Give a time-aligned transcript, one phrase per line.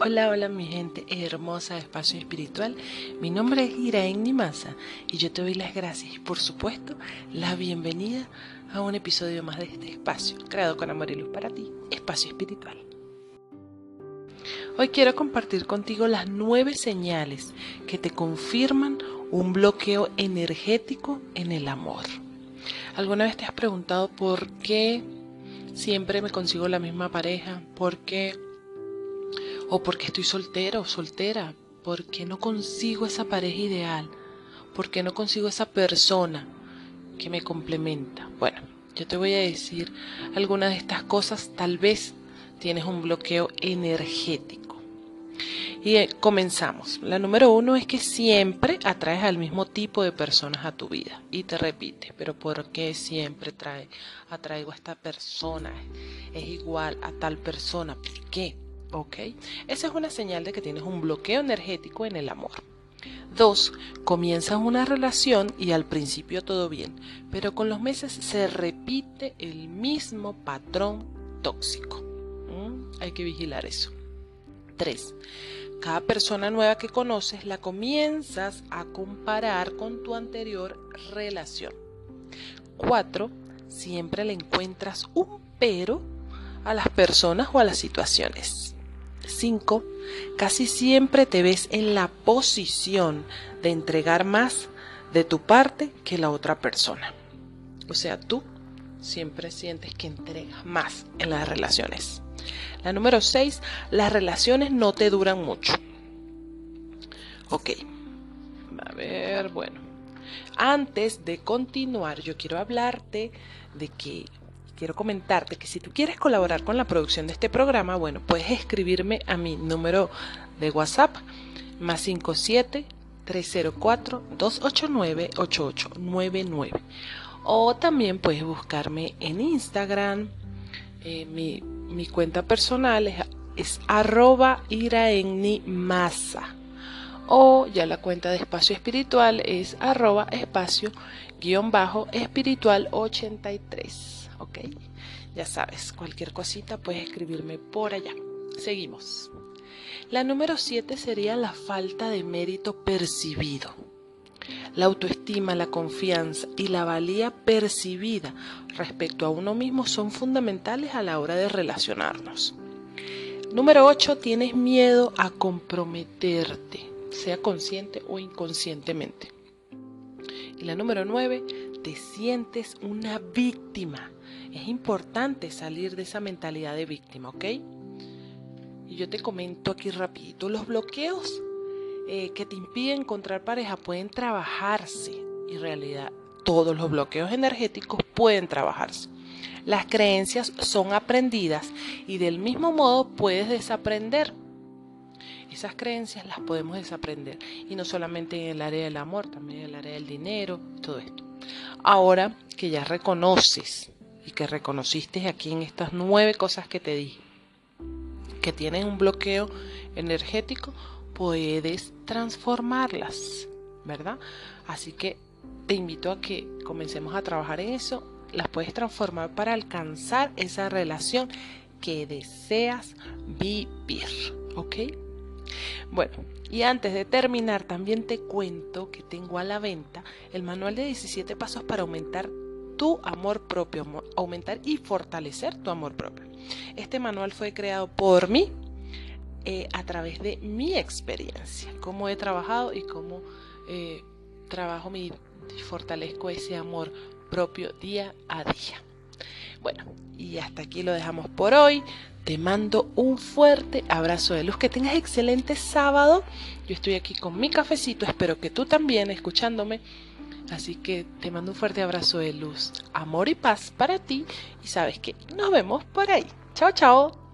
[0.00, 2.76] Hola, hola mi gente hermosa de Espacio Espiritual.
[3.20, 4.76] Mi nombre es Iraen Nimasa
[5.10, 6.94] y yo te doy las gracias y por supuesto
[7.32, 8.28] la bienvenida
[8.72, 12.28] a un episodio más de este espacio, creado con amor y luz para ti, Espacio
[12.28, 12.78] Espiritual.
[14.78, 17.52] Hoy quiero compartir contigo las nueve señales
[17.88, 18.98] que te confirman
[19.32, 22.04] un bloqueo energético en el amor.
[22.94, 25.02] ¿Alguna vez te has preguntado por qué
[25.74, 27.62] siempre me consigo la misma pareja?
[27.74, 28.38] ¿Por qué
[29.70, 31.54] o porque estoy soltera o soltera,
[31.84, 34.08] porque no consigo esa pareja ideal,
[34.74, 36.46] porque no consigo esa persona
[37.18, 38.28] que me complementa.
[38.38, 38.60] Bueno,
[38.94, 39.92] yo te voy a decir
[40.34, 42.14] algunas de estas cosas, tal vez
[42.58, 44.76] tienes un bloqueo energético.
[45.84, 46.98] Y eh, comenzamos.
[47.02, 51.22] La número uno es que siempre atraes al mismo tipo de personas a tu vida.
[51.30, 53.54] Y te repite, pero ¿por qué siempre
[54.28, 55.72] atraigo a esta persona?
[56.34, 57.94] Es igual a tal persona.
[57.94, 58.56] ¿Por qué?
[58.92, 59.16] ¿Ok?
[59.66, 62.52] Esa es una señal de que tienes un bloqueo energético en el amor.
[63.36, 63.72] Dos,
[64.04, 66.96] comienzas una relación y al principio todo bien,
[67.30, 71.06] pero con los meses se repite el mismo patrón
[71.42, 72.02] tóxico.
[72.48, 73.00] ¿Mm?
[73.00, 73.92] Hay que vigilar eso.
[74.76, 75.14] Tres,
[75.80, 80.78] cada persona nueva que conoces la comienzas a comparar con tu anterior
[81.12, 81.72] relación.
[82.76, 83.30] Cuatro,
[83.68, 86.00] siempre le encuentras un pero
[86.64, 88.74] a las personas o a las situaciones.
[89.26, 89.84] 5,
[90.36, 93.24] casi siempre te ves en la posición
[93.62, 94.68] de entregar más
[95.12, 97.12] de tu parte que la otra persona.
[97.88, 98.42] O sea, tú
[99.00, 102.22] siempre sientes que entregas más en las relaciones.
[102.84, 103.60] La número 6,
[103.90, 105.74] las relaciones no te duran mucho.
[107.50, 107.70] Ok,
[108.84, 109.80] a ver, bueno.
[110.56, 113.32] Antes de continuar, yo quiero hablarte
[113.74, 114.26] de que
[114.78, 118.50] quiero comentarte que si tú quieres colaborar con la producción de este programa, bueno, puedes
[118.52, 120.08] escribirme a mi número
[120.60, 121.16] de WhatsApp
[121.80, 122.84] más 57
[123.24, 126.80] 304 289 8899
[127.42, 130.28] o también puedes buscarme en Instagram.
[131.02, 133.16] Eh, mi, mi, cuenta personal es,
[133.56, 136.57] es arroba iraennimasa
[137.28, 140.90] o ya la cuenta de espacio espiritual es arroba espacio
[141.40, 144.30] guion bajo espiritual 83.
[144.38, 144.58] ¿ok?
[145.34, 148.12] Ya sabes, cualquier cosita puedes escribirme por allá.
[148.58, 149.30] Seguimos.
[150.10, 153.70] La número 7 sería la falta de mérito percibido.
[154.74, 158.34] La autoestima, la confianza y la valía percibida
[158.68, 162.54] respecto a uno mismo son fundamentales a la hora de relacionarnos.
[163.52, 164.16] Número 8.
[164.18, 169.32] Tienes miedo a comprometerte, sea consciente o inconscientemente.
[170.58, 171.44] Y la número 9.
[171.82, 174.10] Te sientes una víctima
[174.52, 177.44] es importante salir de esa mentalidad de víctima, ¿ok?
[178.86, 181.42] Y yo te comento aquí rapidito, los bloqueos
[182.08, 185.12] eh, que te impiden encontrar pareja pueden trabajarse.
[185.48, 186.12] Y en realidad
[186.44, 189.10] todos los bloqueos energéticos pueden trabajarse.
[189.66, 191.70] Las creencias son aprendidas
[192.06, 194.32] y del mismo modo puedes desaprender.
[195.50, 199.66] Esas creencias las podemos desaprender y no solamente en el área del amor, también en
[199.66, 201.24] el área del dinero, todo esto.
[201.82, 203.90] Ahora que ya reconoces
[204.26, 207.20] y que reconociste aquí en estas nueve cosas que te dije,
[208.42, 209.48] que tienen un bloqueo
[209.96, 210.74] energético,
[211.14, 213.48] puedes transformarlas,
[213.84, 214.18] ¿verdad?
[214.66, 215.16] Así que
[215.66, 218.02] te invito a que comencemos a trabajar en eso.
[218.32, 221.28] Las puedes transformar para alcanzar esa relación
[221.80, 222.94] que deseas
[223.38, 224.06] vivir,
[224.54, 224.76] ¿ok?
[225.90, 226.12] Bueno,
[226.50, 230.84] y antes de terminar, también te cuento que tengo a la venta el manual de
[230.84, 232.28] 17 pasos para aumentar
[232.76, 236.24] tu amor propio, aumentar y fortalecer tu amor propio.
[236.76, 238.50] Este manual fue creado por mí
[239.44, 243.22] eh, a través de mi experiencia, cómo he trabajado y cómo
[243.68, 244.02] eh,
[244.48, 245.12] trabajo mi,
[245.56, 246.92] y fortalezco ese amor
[247.30, 248.82] propio día a día.
[249.62, 249.84] Bueno,
[250.16, 251.82] y hasta aquí lo dejamos por hoy.
[252.24, 254.56] Te mando un fuerte abrazo de luz.
[254.56, 256.22] Que tengas excelente sábado.
[256.66, 258.04] Yo estoy aquí con mi cafecito.
[258.04, 259.80] Espero que tú también, escuchándome,
[260.50, 264.24] Así que te mando un fuerte abrazo de luz, amor y paz para ti
[264.62, 266.26] y sabes que nos vemos por ahí.
[266.54, 267.27] Chao, chao.